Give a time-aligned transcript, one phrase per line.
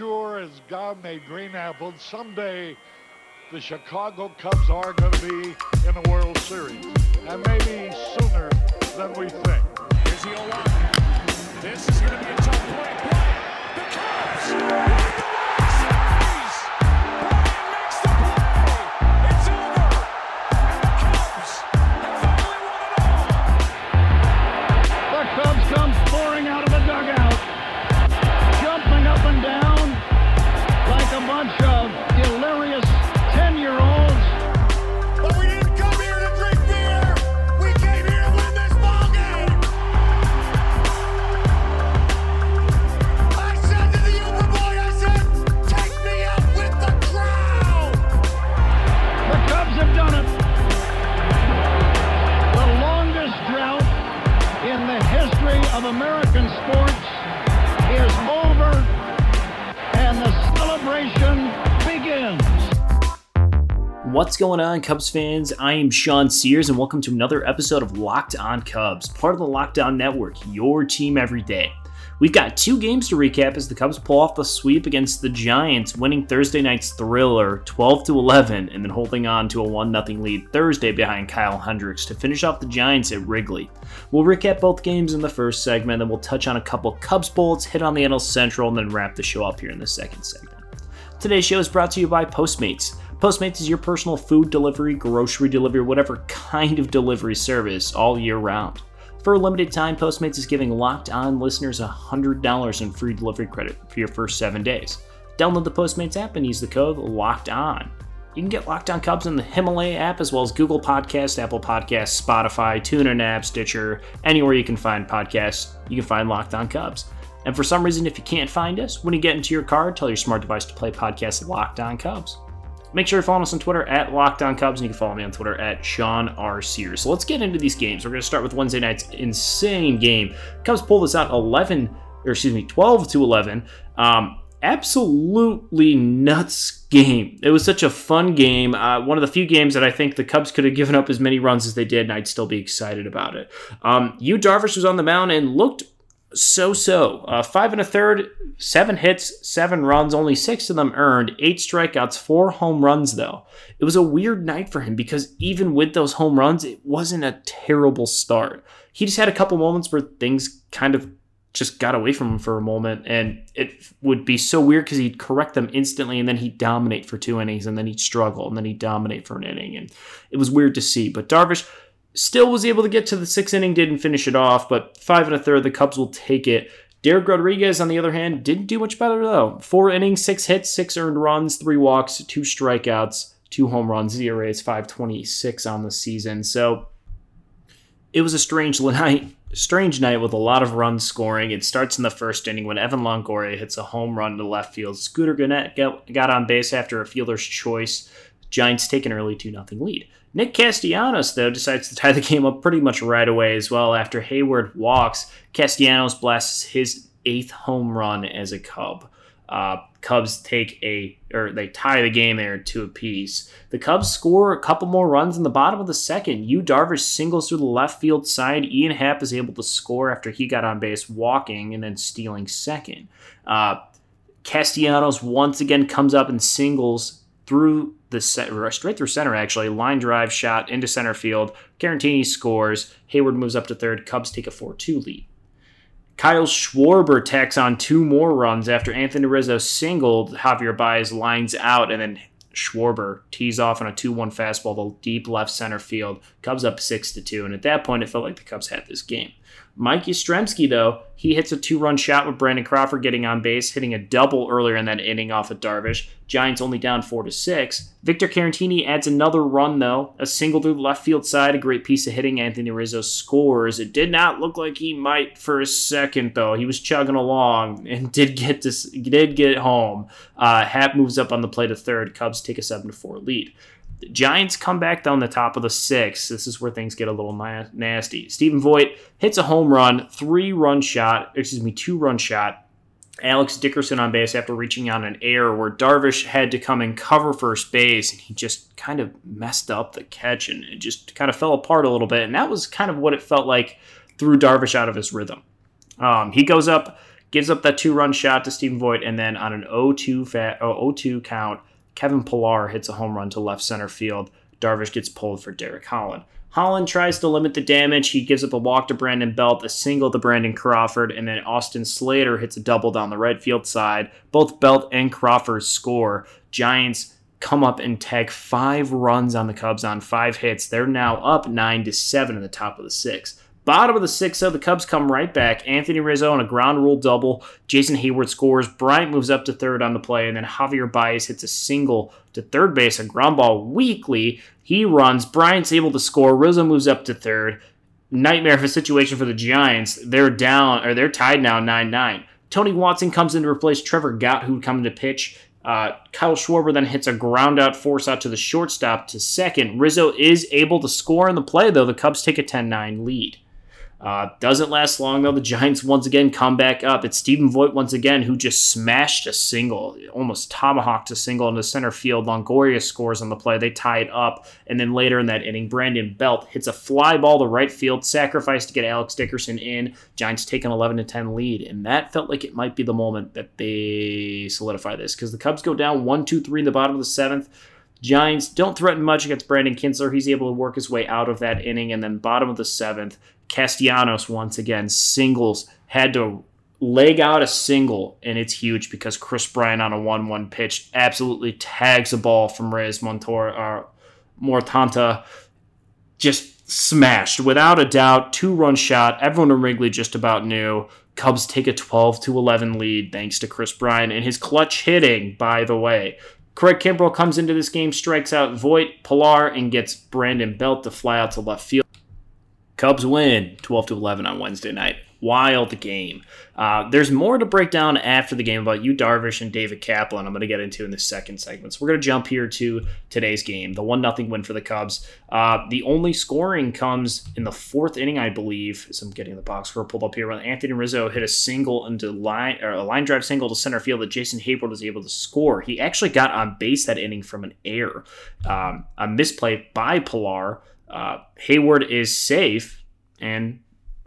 [0.00, 2.74] sure as God made green apples, someday
[3.52, 5.54] the Chicago Cubs are going to be
[5.86, 6.86] in the World Series,
[7.28, 8.48] and maybe sooner
[8.96, 9.62] than we think.
[10.06, 12.39] Here's the 0 This is going to be
[64.40, 65.52] going on, Cubs fans?
[65.58, 69.38] I am Sean Sears, and welcome to another episode of Locked On Cubs, part of
[69.38, 71.70] the Locked On Network, your team every day.
[72.20, 75.28] We've got two games to recap as the Cubs pull off the sweep against the
[75.28, 79.92] Giants, winning Thursday night's thriller 12 to 11, and then holding on to a 1
[79.92, 83.70] 0 lead Thursday behind Kyle Hendricks to finish off the Giants at Wrigley.
[84.10, 87.28] We'll recap both games in the first segment, then we'll touch on a couple Cubs
[87.28, 89.86] bullets, hit on the NL Central, and then wrap the show up here in the
[89.86, 90.56] second segment.
[91.20, 92.96] Today's show is brought to you by Postmates.
[93.20, 98.38] Postmates is your personal food delivery, grocery delivery, whatever kind of delivery service all year
[98.38, 98.80] round.
[99.22, 103.76] For a limited time, Postmates is giving locked on listeners $100 in free delivery credit
[103.92, 105.02] for your first seven days.
[105.36, 107.90] Download the Postmates app and use the code LOCKED ON.
[108.34, 111.38] You can get Locked On Cubs in the Himalaya app as well as Google Podcasts,
[111.38, 116.54] Apple Podcasts, Spotify, TuneIn app, Stitcher, anywhere you can find podcasts, you can find Locked
[116.54, 117.10] On Cubs.
[117.44, 119.92] And for some reason, if you can't find us, when you get into your car,
[119.92, 122.38] tell your smart device to play podcast Locked On Cubs.
[122.92, 125.14] Make sure you follow us on Twitter at Locked On Cubs, and you can follow
[125.14, 126.60] me on Twitter at Sean R.
[126.60, 127.02] Sears.
[127.02, 128.04] So let's get into these games.
[128.04, 130.34] We're going to start with Wednesday night's insane game.
[130.64, 131.88] Cubs pull this out 11,
[132.24, 133.64] or excuse me, 12 to 11.
[133.96, 137.38] Um, absolutely nuts game.
[137.42, 138.74] It was such a fun game.
[138.74, 141.08] Uh, one of the few games that I think the Cubs could have given up
[141.08, 143.50] as many runs as they did, and I'd still be excited about it.
[143.82, 145.84] Um, Yu Darvish was on the mound and looked
[146.34, 147.20] so so.
[147.20, 151.58] Uh, five and a third, seven hits, seven runs, only six of them earned, eight
[151.58, 153.44] strikeouts, four home runs, though.
[153.78, 157.24] It was a weird night for him because even with those home runs, it wasn't
[157.24, 158.64] a terrible start.
[158.92, 161.10] He just had a couple moments where things kind of
[161.52, 164.98] just got away from him for a moment, and it would be so weird because
[164.98, 168.46] he'd correct them instantly and then he'd dominate for two innings and then he'd struggle
[168.46, 169.76] and then he'd dominate for an inning.
[169.76, 169.90] And
[170.30, 171.08] it was weird to see.
[171.08, 171.68] But Darvish
[172.14, 175.26] still was able to get to the sixth inning, didn't finish it off, but five
[175.26, 176.70] and a third, the Cubs will take it.
[177.02, 179.58] Dereck Rodriguez, on the other hand, didn't do much better though.
[179.62, 184.20] Four innings, six hits, six earned runs, three walks, two strikeouts, two home runs.
[184.20, 186.44] ERA is 526 on the season.
[186.44, 186.88] So
[188.12, 189.34] it was a strange night.
[189.52, 191.50] Strange night with a lot of runs scoring.
[191.50, 194.74] It starts in the first inning when Evan Longoria hits a home run to left
[194.74, 194.96] field.
[194.96, 198.12] Scooter Gennett got on base after a fielder's choice.
[198.50, 200.06] Giants take an early 2 0 lead.
[200.32, 203.94] Nick Castellanos, though, decides to tie the game up pretty much right away as well.
[203.94, 209.08] After Heyward walks, Castellanos blasts his eighth home run as a Cub.
[209.48, 213.52] Uh, Cubs take a, or they tie the game there to a piece.
[213.70, 216.44] The Cubs score a couple more runs in the bottom of the second.
[216.48, 218.64] Yu Darvish singles through the left field side.
[218.64, 222.46] Ian Happ is able to score after he got on base walking and then stealing
[222.46, 223.08] second.
[223.44, 223.80] Uh,
[224.44, 229.68] Castellanos once again comes up and singles through the straight through center actually.
[229.68, 231.52] Line drive shot into center field.
[231.78, 232.94] Caratini scores.
[233.12, 234.06] Heyward moves up to third.
[234.06, 235.26] Cubs take a 4-2 lead.
[236.16, 241.90] Kyle Schwarber tacks on two more runs after Anthony Rizzo singled Javier Baez lines out
[241.90, 242.20] and then
[242.52, 246.20] Schwarber tees off on a 2-1 fastball to deep left center field.
[246.42, 248.86] Cubs up 6 to 2 and at that point it felt like the Cubs had
[248.86, 249.32] this game
[249.76, 253.72] Mike Yastrzemski, though, he hits a two run shot with Brandon Crawford getting on base,
[253.72, 256.08] hitting a double earlier in that inning off of Darvish.
[256.26, 257.90] Giants only down 4 to 6.
[258.02, 261.84] Victor Caratini adds another run, though, a single through the left field side, a great
[261.84, 262.40] piece of hitting.
[262.40, 263.80] Anthony Rizzo scores.
[263.80, 266.54] It did not look like he might for a second, though.
[266.54, 270.08] He was chugging along and did get to, did get home.
[270.36, 272.14] Uh, Happ moves up on the plate of third.
[272.14, 273.52] Cubs take a 7 to 4 lead.
[274.00, 276.28] The Giants come back down the top of the six.
[276.28, 278.28] This is where things get a little na- nasty.
[278.28, 282.66] Stephen Vogt hits a home run, three run shot, excuse me, two run shot.
[283.22, 286.96] Alex Dickerson on base after reaching on an error where Darvish had to come and
[286.96, 291.14] cover first base, and he just kind of messed up the catch and it just
[291.14, 292.22] kind of fell apart a little bit.
[292.22, 293.78] And that was kind of what it felt like
[294.18, 295.42] threw Darvish out of his rhythm.
[295.98, 296.98] Um, he goes up,
[297.30, 300.56] gives up that two run shot to Stephen Vogt, and then on an 0-2, fa-
[300.60, 301.60] oh, 0-2 count,
[302.00, 304.30] Kevin Pillar hits a home run to left center field.
[304.58, 306.22] Darvish gets pulled for Derek Holland.
[306.48, 308.08] Holland tries to limit the damage.
[308.08, 311.40] He gives up a walk to Brandon Belt, a single to Brandon Crawford, and then
[311.40, 314.10] Austin Slater hits a double down the right field side.
[314.32, 316.26] Both Belt and Crawford score.
[316.50, 320.68] Giants come up and tag five runs on the Cubs on five hits.
[320.68, 323.46] They're now up nine to seven in the top of the sixth.
[323.70, 325.62] Bottom of the sixth, so the Cubs come right back.
[325.64, 327.44] Anthony Rizzo on a ground rule double.
[327.68, 328.66] Jason Heyward scores.
[328.66, 332.12] Bryant moves up to third on the play, and then Javier Baez hits a single
[332.32, 334.42] to third base, a ground ball weakly.
[334.64, 335.24] He runs.
[335.24, 336.34] Bryant's able to score.
[336.34, 337.62] Rizzo moves up to third.
[338.10, 340.00] Nightmare of a situation for the Giants.
[340.04, 342.24] They're down, or they're tied now 9 9.
[342.50, 345.38] Tony Watson comes in to replace Trevor Gott, who'd come to pitch.
[345.64, 349.78] Uh, Kyle Schwarber then hits a ground out force out to the shortstop to second.
[349.78, 351.86] Rizzo is able to score in the play, though.
[351.86, 353.38] The Cubs take a 10 9 lead.
[354.00, 355.32] Uh, doesn't last long though.
[355.32, 357.04] The Giants once again come back up.
[357.04, 361.62] It's Stephen Vogt once again who just smashed a single, almost tomahawked a single into
[361.62, 362.26] center field.
[362.26, 363.58] Longoria scores on the play.
[363.58, 367.18] They tie it up, and then later in that inning, Brandon Belt hits a fly
[367.18, 369.94] ball to right field, sacrifice to get Alex Dickerson in.
[370.16, 372.94] Giants take an 11 to 10 lead, and that felt like it might be the
[372.94, 376.70] moment that they solidify this because the Cubs go down one, two, three in the
[376.70, 377.50] bottom of the seventh.
[378.00, 380.14] Giants don't threaten much against Brandon Kintzler.
[380.14, 382.64] He's able to work his way out of that inning, and then bottom of the
[382.64, 383.18] seventh.
[383.50, 386.44] Castellanos once again singles had to
[386.78, 391.52] leg out a single and it's huge because Kris Bryant on a 1-1 pitch absolutely
[391.52, 393.82] tags a ball from Reyes Montor or uh,
[394.42, 395.24] Mortanta
[396.16, 397.40] just smashed.
[397.40, 400.86] Without a doubt two run shot everyone in Wrigley just about knew.
[401.16, 405.36] Cubs take a 12 to 11 lead thanks to Kris Bryant and his clutch hitting
[405.36, 406.18] by the way.
[406.54, 410.90] Craig Kimbrel comes into this game strikes out Vogt Pillar, and gets Brandon Belt to
[410.90, 411.86] fly out to left field
[412.80, 414.96] Cubs win 12 to 11 on Wednesday night.
[415.20, 416.24] Wild game.
[416.56, 420.24] Uh, there's more to break down after the game about Yu Darvish and David Kaplan.
[420.26, 421.74] I'm going to get into in the second segment.
[421.74, 424.62] So we're going to jump here to today's game, the one nothing win for the
[424.62, 425.06] Cubs.
[425.28, 428.86] Uh, the only scoring comes in the fourth inning, I believe.
[428.88, 431.84] As I'm getting the box score pulled up here, when Anthony Rizzo hit a single
[431.84, 435.02] into line or a line drive single to center field that Jason Heyward was able
[435.02, 435.60] to score.
[435.60, 438.04] He actually got on base that inning from an error,
[438.46, 440.62] um, a misplay by Pillar.
[440.90, 442.82] Uh, Heyward is safe
[443.20, 443.60] and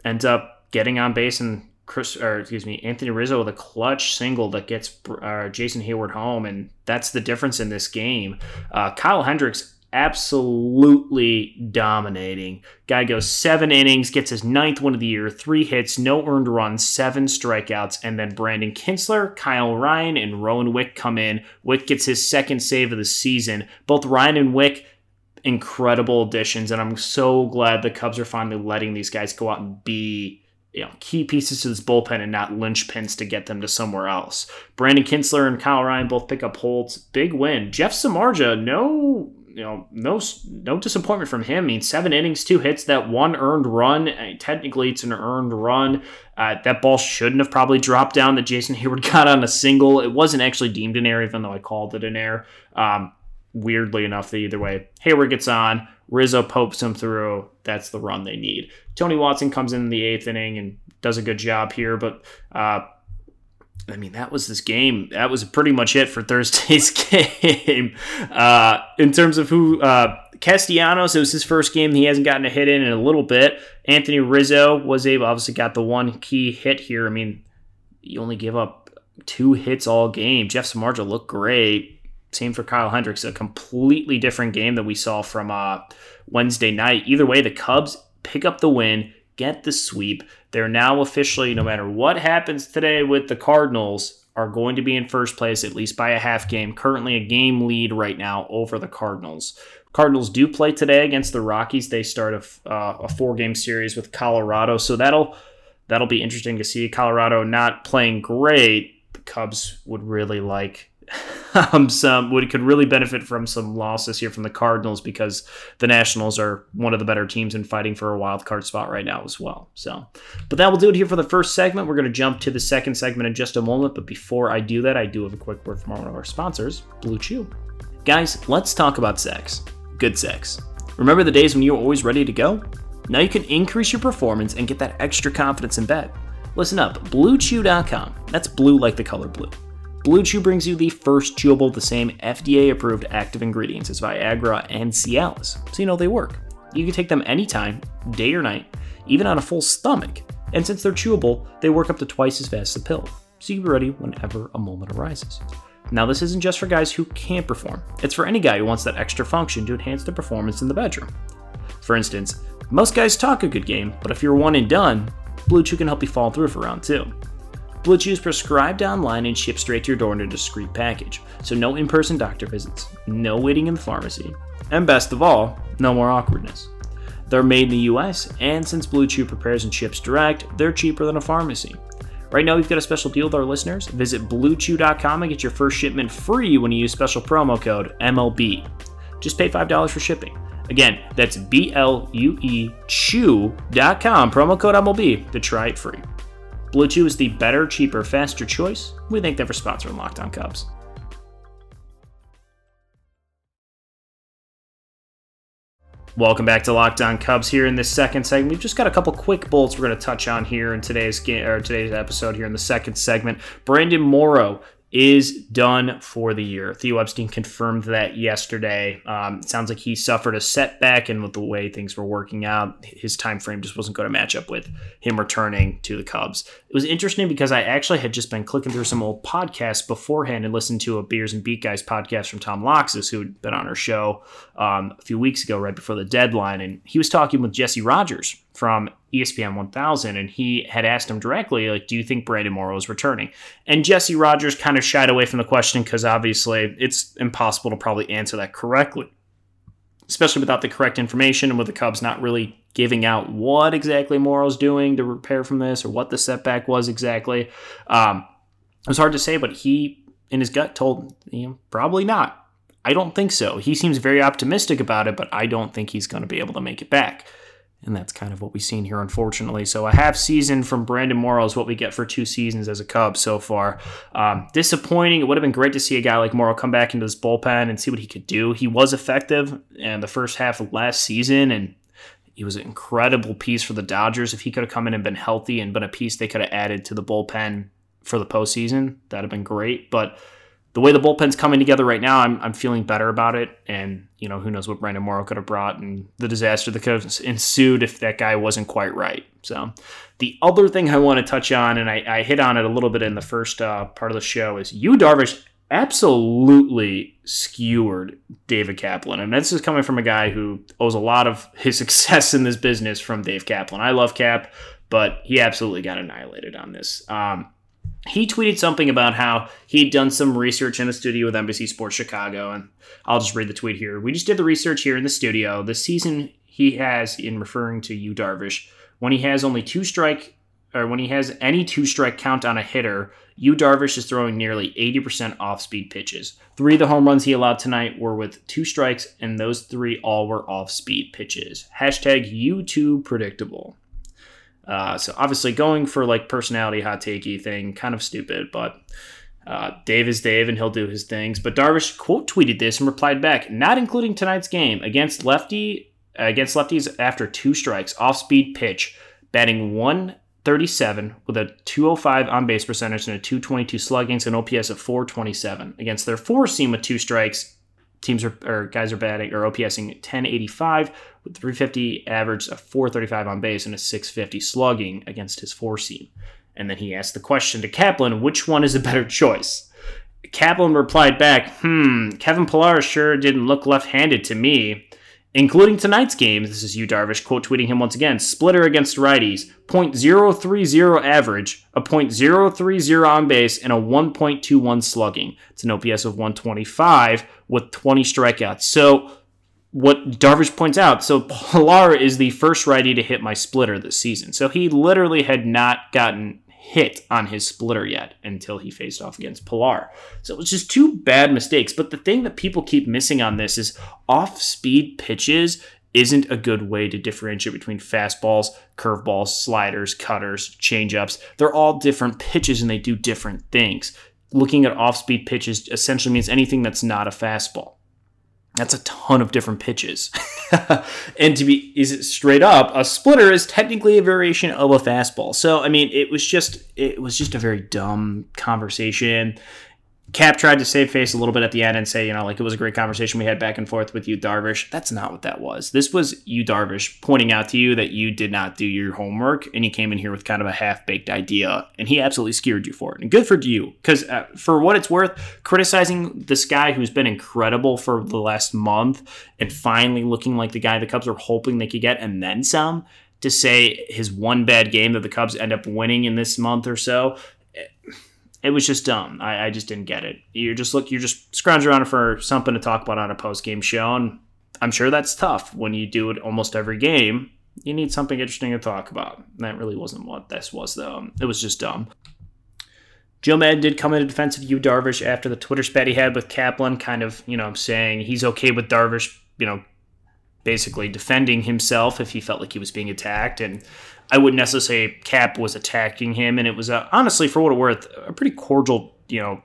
[0.04, 4.16] ends up getting on base and Kris, or excuse me, Anthony Rizzo with a clutch
[4.16, 8.40] single that gets uh, Jason Heyward home, and that's the difference in this game.
[8.72, 12.64] Uh, Kyle Hendricks absolutely dominating.
[12.88, 16.48] Guy goes seven innings, gets his ninth one of the year, three hits, no earned
[16.48, 21.44] runs, seven strikeouts, and then Brandon Kintzler, Kyle Ryan, and Rowan Wick come in.
[21.64, 23.68] Wick gets his second save of the season.
[23.86, 24.86] Both Ryan and Wick
[25.44, 29.60] incredible additions, and I'm so glad the Cubs are finally letting these guys go out
[29.60, 30.42] and be
[30.74, 34.08] you know key pieces to this bullpen and not linchpins to get them to somewhere
[34.08, 34.50] else.
[34.76, 36.98] Brandon Kintzler and Kyle Ryan both pick up holds.
[36.98, 37.72] Big win.
[37.72, 40.20] Jeff Samardzija, no you know, no
[40.50, 41.66] no disappointment from him.
[41.66, 44.10] I mean, seven innings, two hits, that one earned run.
[44.10, 46.02] I mean, technically, it's an earned run.
[46.36, 48.34] Uh, that ball shouldn't have probably dropped down.
[48.36, 50.00] That Jason Heyward got on a single.
[50.00, 52.48] It wasn't actually deemed an error, even though I called it an error.
[52.76, 53.14] Um,
[53.54, 54.88] weirdly enough, the either way.
[55.06, 57.50] Heyward gets on, Rizzo pokes him through.
[57.64, 58.72] That's the run they need.
[58.96, 62.24] Tony Watson comes in, in the eighth inning and does a good job here, but
[62.52, 62.82] uh,
[63.90, 65.10] I mean, that was this game.
[65.12, 67.96] That was pretty much it for Thursday's game.
[68.32, 71.94] Uh, in terms of who, uh, Castellanos, it was his first game.
[71.94, 73.60] He hasn't gotten a hit in in a little bit.
[73.86, 77.08] Anthony Rizzo was able, obviously, got the one key hit here.
[77.08, 77.44] I mean,
[78.02, 78.90] you only give up
[79.26, 80.50] two hits all game.
[80.50, 81.93] Jeff Samardzija looked great.
[82.36, 85.80] Same for Kyle Hendricks, a completely different game that we saw from uh,
[86.30, 87.04] Wednesday night.
[87.06, 90.24] Either way, the Cubs pick up the win, get the sweep.
[90.52, 94.96] They're now officially, no matter what happens today with the Cardinals, are going to be
[94.96, 96.74] in first place at least by a half game.
[96.74, 99.60] Currently, a game lead right now over the Cardinals.
[99.94, 101.90] Cardinals do play today against the Rockies.
[101.90, 105.36] They start a, uh, a four game series with Colorado, so that'll
[105.88, 106.90] that'll be interesting to see.
[106.90, 109.04] Colorado not playing great.
[109.14, 110.90] The Cubs would really like
[111.72, 115.48] um, some would could really benefit from some losses here from the Cardinals because
[115.80, 118.90] the Nationals are one of the better teams in fighting for a wild card spot
[118.90, 119.70] right now as well.
[119.74, 120.06] So,
[120.50, 121.88] but that will do it here for the first segment.
[121.88, 123.96] We're going to jump to the second segment in just a moment.
[123.96, 126.24] But before I do that, I do have a quick word from one of our
[126.24, 127.50] sponsors, Blue Chew.
[128.06, 129.64] Guys, let's talk about sex.
[129.98, 130.60] Good sex.
[130.98, 132.64] Remember the days when you were always ready to go?
[133.10, 136.12] Now you can increase your performance and get that extra confidence in bed.
[136.56, 138.16] Listen up, BlueChew.com.
[138.28, 139.50] That's blue like the color blue.
[140.04, 144.66] Blue Chew brings you the first chewable the same FDA approved active ingredients as Viagra
[144.70, 146.42] and Cialis, so you know they work.
[146.74, 147.80] You can take them anytime,
[148.12, 148.76] day or night,
[149.08, 150.22] even on a full stomach.
[150.52, 153.08] And since they're chewable, they work up to twice as fast as a pill.
[153.40, 155.40] so you can be ready whenever a moment arises.
[155.92, 158.84] Now, this isn't just for guys who can't perform, it's for any guy who wants
[158.84, 161.16] that extra function to enhance their performance in the bedroom.
[161.82, 162.42] For instance,
[162.72, 165.10] most guys talk a good game, but if you're one and done,
[165.48, 167.06] Blue Chew can help you follow through for round two.
[167.84, 171.22] Blue Chew is prescribed online and shipped straight to your door in a discreet package,
[171.44, 174.34] so no in person doctor visits, no waiting in the pharmacy,
[174.72, 176.70] and best of all, no more awkwardness.
[177.28, 181.06] They're made in the US, and since Blue Chew prepares and ships direct, they're cheaper
[181.06, 181.76] than a pharmacy.
[182.32, 183.88] Right now, we've got a special deal with our listeners.
[183.88, 188.66] Visit bluechew.com and get your first shipment free when you use special promo code MLB.
[189.20, 190.38] Just pay $5 for shipping.
[190.70, 196.00] Again, that's B L U E Chew.com, promo code MLB to try it free.
[196.74, 198.94] Blue Chew is the better, cheaper, faster choice.
[199.12, 200.66] We thank them for sponsoring Locked On Cubs.
[206.18, 207.48] Welcome back to Locked On Cubs.
[207.48, 210.04] Here in this second segment, we've just got a couple quick bullets we're going to
[210.04, 212.36] touch on here in today's game or today's episode.
[212.36, 214.60] Here in the second segment, Brandon Morrow
[214.94, 216.76] is done for the year.
[216.76, 219.02] Theo Epstein confirmed that yesterday.
[219.08, 222.86] Um, sounds like he suffered a setback, and with the way things were working out,
[222.86, 224.70] his time frame just wasn't going to match up with
[225.00, 226.48] him returning to the Cubs.
[226.70, 230.46] It was interesting because I actually had just been clicking through some old podcasts beforehand
[230.46, 233.56] and listened to a Beers and Beat Guys podcast from Tom Loxas, who had been
[233.56, 234.24] on our show
[234.58, 237.82] um, a few weeks ago, right before the deadline, and he was talking with Jesse
[237.82, 242.54] Rogers from ESPN 1000, and he had asked him directly, like, "Do you think Brandon
[242.54, 243.32] Morrow is returning?"
[243.68, 247.78] And Jesse Rogers kind of shied away from the question because obviously it's impossible to
[247.78, 249.12] probably answer that correctly,
[250.08, 254.18] especially without the correct information and with the Cubs not really giving out what exactly
[254.18, 257.50] Morrow's doing to repair from this or what the setback was exactly.
[257.88, 258.26] Um,
[258.82, 262.40] it was hard to say, but he, in his gut, told you know probably not.
[262.86, 263.58] I don't think so.
[263.58, 266.54] He seems very optimistic about it, but I don't think he's going to be able
[266.54, 267.26] to make it back.
[267.86, 269.66] And that's kind of what we've seen here, unfortunately.
[269.66, 272.80] So a half season from Brandon Morrow is what we get for two seasons as
[272.80, 273.80] a Cub so far.
[274.16, 275.20] Um, disappointing.
[275.20, 277.16] It would have been great to see a guy like Morrow come back into this
[277.16, 278.54] bullpen and see what he could do.
[278.54, 281.76] He was effective in the first half of last season, and
[282.36, 284.34] he was an incredible piece for the Dodgers.
[284.34, 286.42] If he could have come in and been healthy and been a piece they could
[286.42, 287.70] have added to the bullpen
[288.04, 289.92] for the postseason, that'd have been great.
[289.92, 290.18] But
[290.74, 293.50] the way the bullpen's coming together right now, I'm, I'm feeling better about it.
[293.68, 296.82] And, you know, who knows what Brandon Morrow could have brought and the disaster that
[296.82, 299.24] could have ensued if that guy wasn't quite right.
[299.44, 299.72] So,
[300.18, 302.70] the other thing I want to touch on, and I, I hit on it a
[302.70, 308.18] little bit in the first uh, part of the show, is Yu Darvish absolutely skewered
[308.48, 309.20] David Kaplan.
[309.20, 312.44] And this is coming from a guy who owes a lot of his success in
[312.44, 313.82] this business from Dave Kaplan.
[313.82, 314.52] I love Cap,
[314.90, 317.04] but he absolutely got annihilated on this.
[317.10, 317.50] Um,
[318.08, 321.96] he tweeted something about how he'd done some research in the studio with NBC Sports
[321.96, 322.70] Chicago, and
[323.06, 324.00] I'll just read the tweet here.
[324.00, 325.64] We just did the research here in the studio.
[325.64, 328.68] The season he has, in referring to Yu Darvish,
[329.00, 330.36] when he has only two strike,
[330.74, 334.38] or when he has any two strike count on a hitter, Yu Darvish is throwing
[334.38, 336.34] nearly 80% off speed pitches.
[336.56, 340.00] Three of the home runs he allowed tonight were with two strikes, and those three
[340.02, 341.68] all were off speed pitches.
[341.80, 343.76] Hashtag U2 predictable.
[344.68, 348.80] Uh, so obviously going for like personality hot takey thing, kind of stupid, but
[349.46, 351.40] uh, Dave is Dave and he'll do his things.
[351.40, 356.56] But Darvish quote tweeted this and replied back, not including tonight's game against lefty against
[356.56, 358.98] lefties after two strikes, off speed pitch,
[359.32, 364.70] batting 137 with a 205 on base percentage and a 222 slugging, so an OPS
[364.70, 367.53] of 427 against their four seam with two strikes.
[368.04, 370.92] Teams are or guys are batting or OPSing 1085
[371.24, 376.10] with 350 average, a 435 on base, and a 650 slugging against his four seam.
[376.56, 379.72] And then he asked the question to Kaplan, which one is a better choice?
[380.34, 384.88] Kaplan replied back, hmm, Kevin Pillar sure didn't look left handed to me.
[385.36, 389.52] Including tonight's game, this is Yu Darvish quote tweeting him once again splitter against righties,
[389.68, 395.36] .030 average, a .030 on base, and a 1.21 slugging.
[395.50, 398.62] It's an OPS of 125 with 20 strikeouts.
[398.62, 399.10] So,
[399.72, 403.98] what Darvish points out, so Pillar is the first righty to hit my splitter this
[403.98, 404.32] season.
[404.32, 409.20] So he literally had not gotten hit on his splitter yet until he faced off
[409.20, 409.90] against Pillar.
[410.22, 411.74] So it was just two bad mistakes.
[411.74, 413.78] But the thing that people keep missing on this is
[414.08, 415.62] off speed pitches
[415.94, 421.22] isn't a good way to differentiate between fastballs, curveballs, sliders, cutters, changeups.
[421.38, 423.96] They're all different pitches and they do different things.
[424.32, 427.74] Looking at off speed pitches essentially means anything that's not a fastball.
[428.56, 430.12] That's a ton of different pitches.
[431.20, 434.78] and to be is it straight up, a splitter is technically a variation of a
[434.78, 435.34] fastball.
[435.34, 439.40] So I mean, it was just it was just a very dumb conversation.
[440.12, 442.24] Cap tried to save face a little bit at the end and say, you know,
[442.24, 444.70] like it was a great conversation we had back and forth with Yu Darvish.
[444.70, 445.72] That's not what that was.
[445.72, 449.48] This was Yu Darvish, pointing out to you that you did not do your homework
[449.56, 452.34] and you came in here with kind of a half baked idea, and he absolutely
[452.34, 453.02] skewered you for it.
[453.02, 457.08] And good for you, because uh, for what it's worth, criticizing this guy who's been
[457.08, 461.58] incredible for the last month and finally looking like the guy the Cubs are hoping
[461.58, 462.86] they could get, and then some,
[463.22, 466.68] to say his one bad game that the Cubs end up winning in this month
[466.68, 467.18] or so
[468.44, 469.20] it was just dumb.
[469.22, 470.18] I, I just didn't get it.
[470.34, 473.44] You're just look, you're just scrounging around for something to talk about on a post
[473.44, 474.20] game show, and
[474.62, 477.32] I'm sure that's tough when you do it almost every game.
[477.64, 479.24] You need something interesting to talk about.
[479.38, 481.08] That really wasn't what this was, though.
[481.22, 481.90] It was just dumb.
[483.22, 486.14] Joe Maddon did come into defense of Yu Darvish after the Twitter spat he had
[486.14, 489.64] with Kaplan, kind of, you know, saying he's okay with Darvish, you know,
[490.44, 493.40] basically defending himself if he felt like he was being attacked.
[493.40, 493.64] And
[494.12, 497.52] I wouldn't necessarily say Cap was attacking him, and it was uh, honestly, for what
[497.52, 499.42] it worth, a pretty cordial, you know,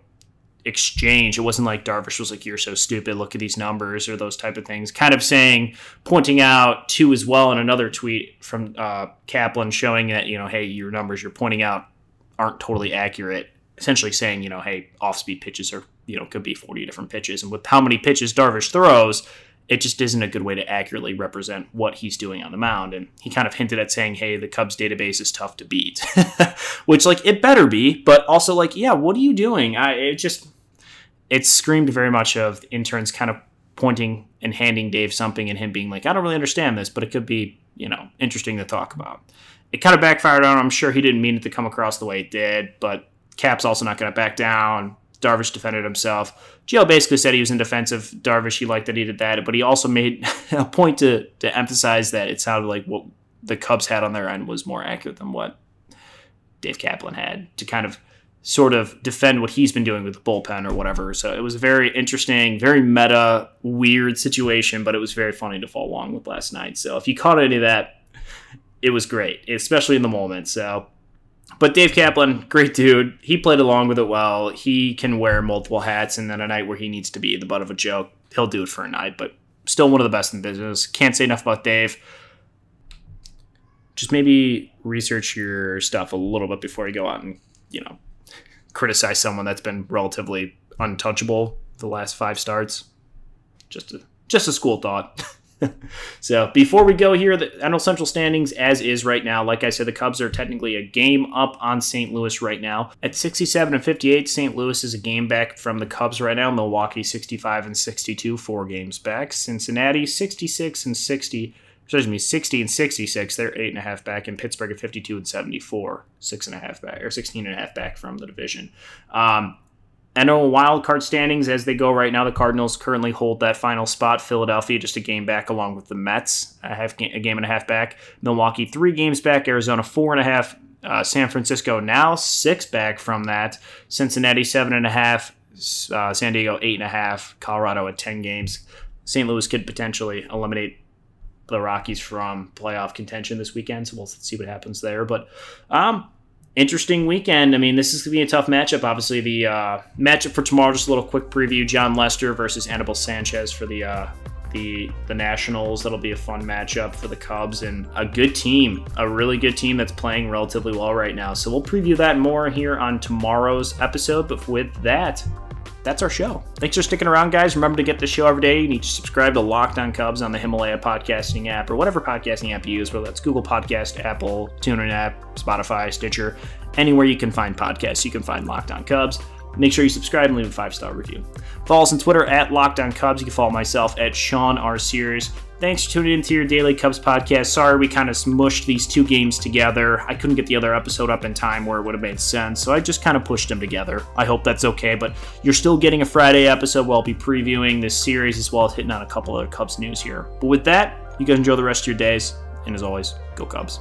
[0.64, 1.38] exchange.
[1.38, 3.16] It wasn't like Darvish was like, "You're so stupid.
[3.16, 4.92] Look at these numbers," or those type of things.
[4.92, 5.74] Kind of saying,
[6.04, 10.46] pointing out too as well in another tweet from uh, Kaplan, showing that you know,
[10.46, 11.86] hey, your numbers you're pointing out
[12.38, 13.50] aren't totally accurate.
[13.78, 17.42] Essentially saying, you know, hey, off-speed pitches are you know could be 40 different pitches,
[17.42, 19.26] and with how many pitches Darvish throws,
[19.68, 22.94] it just isn't a good way to accurately represent what he's doing on the mound.
[22.94, 26.02] And he kind of hinted at saying, hey, the Cubs database is tough to beat,
[26.86, 29.76] which, like, it better be, but also, like, yeah, what are you doing?
[29.76, 30.48] I, it just,
[31.28, 33.36] it screamed very much of interns kind of
[33.76, 37.04] pointing and handing Dave something and him being like, I don't really understand this, but
[37.04, 39.20] it could be, you know, interesting to talk about.
[39.70, 40.64] It kind of backfired on him.
[40.64, 43.66] I'm sure he didn't mean it to come across the way it did, but Cap's
[43.66, 44.96] also not going to back down.
[45.20, 46.60] Darvish defended himself.
[46.66, 48.58] Gio basically said he was in defense of Darvish.
[48.58, 52.10] He liked that he did that, but he also made a point to to emphasize
[52.12, 53.04] that it sounded like what
[53.42, 55.58] the Cubs had on their end was more accurate than what
[56.60, 57.98] Dave Kaplan had to kind of
[58.42, 61.12] sort of defend what he's been doing with the bullpen or whatever.
[61.12, 65.60] So it was a very interesting, very meta, weird situation, but it was very funny
[65.60, 66.78] to follow along with last night.
[66.78, 68.02] So if you caught any of that,
[68.80, 70.48] it was great, especially in the moment.
[70.48, 70.86] So
[71.58, 73.18] but Dave Kaplan, great dude.
[73.22, 74.50] He played along with it well.
[74.50, 77.46] He can wear multiple hats, and then a night where he needs to be the
[77.46, 79.18] butt of a joke, he'll do it for a night.
[79.18, 79.34] But
[79.66, 80.86] still one of the best in business.
[80.86, 81.96] Can't say enough about Dave.
[83.96, 87.98] Just maybe research your stuff a little bit before you go out and, you know,
[88.72, 92.84] criticize someone that's been relatively untouchable the last five starts.
[93.68, 95.22] Just a just a school thought.
[96.20, 99.42] so before we go here, the NL Central standings as is right now.
[99.42, 102.12] Like I said, the Cubs are technically a game up on St.
[102.12, 104.28] Louis right now at 67 and 58.
[104.28, 104.56] St.
[104.56, 106.50] Louis is a game back from the Cubs right now.
[106.50, 109.32] Milwaukee 65 and 62, four games back.
[109.32, 111.54] Cincinnati 66 and 60.
[111.84, 113.36] Excuse me, 60 and 66.
[113.36, 116.58] They're eight and a half back, and Pittsburgh at 52 and 74, six and a
[116.58, 118.70] half back or 16 and a half back from the division.
[119.10, 119.56] Um,
[120.18, 122.24] NL wildcard standings as they go right now.
[122.24, 124.20] The Cardinals currently hold that final spot.
[124.20, 127.44] Philadelphia just a game back, along with the Mets, a, half game, a game and
[127.44, 127.96] a half back.
[128.22, 129.46] Milwaukee three games back.
[129.46, 130.56] Arizona four and a half.
[130.82, 133.58] Uh, San Francisco now six back from that.
[133.88, 135.34] Cincinnati seven and a half.
[135.92, 137.36] Uh, San Diego eight and a half.
[137.40, 138.66] Colorado at ten games.
[139.04, 139.26] St.
[139.26, 140.80] Louis could potentially eliminate
[141.48, 145.04] the Rockies from playoff contention this weekend, so we'll see what happens there.
[145.06, 145.28] But
[145.70, 146.10] um,
[146.58, 147.54] interesting weekend.
[147.54, 148.84] I mean, this is going to be a tough matchup.
[148.84, 152.94] Obviously, the uh, matchup for tomorrow, just a little quick preview: Jon Lester versus Anibal
[152.94, 154.08] Sanchez for the uh,
[154.52, 155.82] the the Nationals.
[155.82, 159.56] That'll be a fun matchup for the Cubs and a good team, a really good
[159.56, 161.32] team that's playing relatively well right now.
[161.32, 164.28] So we'll preview that more here on tomorrow's episode.
[164.28, 165.24] But with that,
[165.84, 166.42] that's our show.
[166.56, 167.56] Thanks for sticking around, guys.
[167.56, 168.60] Remember to get the show every day.
[168.60, 172.00] You need to subscribe to Locked On Cubs on the Himalaya podcasting app or whatever
[172.00, 176.36] podcasting app you use, whether that's Google Podcast, Apple, TuneIn app, Spotify, Stitcher,
[176.76, 179.18] anywhere you can find podcasts, you can find Locked On Cubs.
[179.56, 181.24] Make sure you subscribe and leave a five star review.
[181.66, 183.20] Follow us on Twitter at Locked On Cubs.
[183.20, 184.78] You can follow myself at Sean R.
[184.78, 185.32] Sears.
[185.60, 187.46] Thanks for tuning into your daily Cubs podcast.
[187.46, 190.02] Sorry we kind of smushed these two games together.
[190.02, 192.60] I couldn't get the other episode up in time where it would have made sense,
[192.60, 194.04] so I just kind of pushed them together.
[194.16, 197.80] I hope that's okay, but you're still getting a Friday episode where I'll be previewing
[197.80, 200.26] this series as well as hitting on a couple of Cubs news here.
[200.40, 202.34] But with that, you guys enjoy the rest of your days,
[202.66, 203.80] and as always, go Cubs.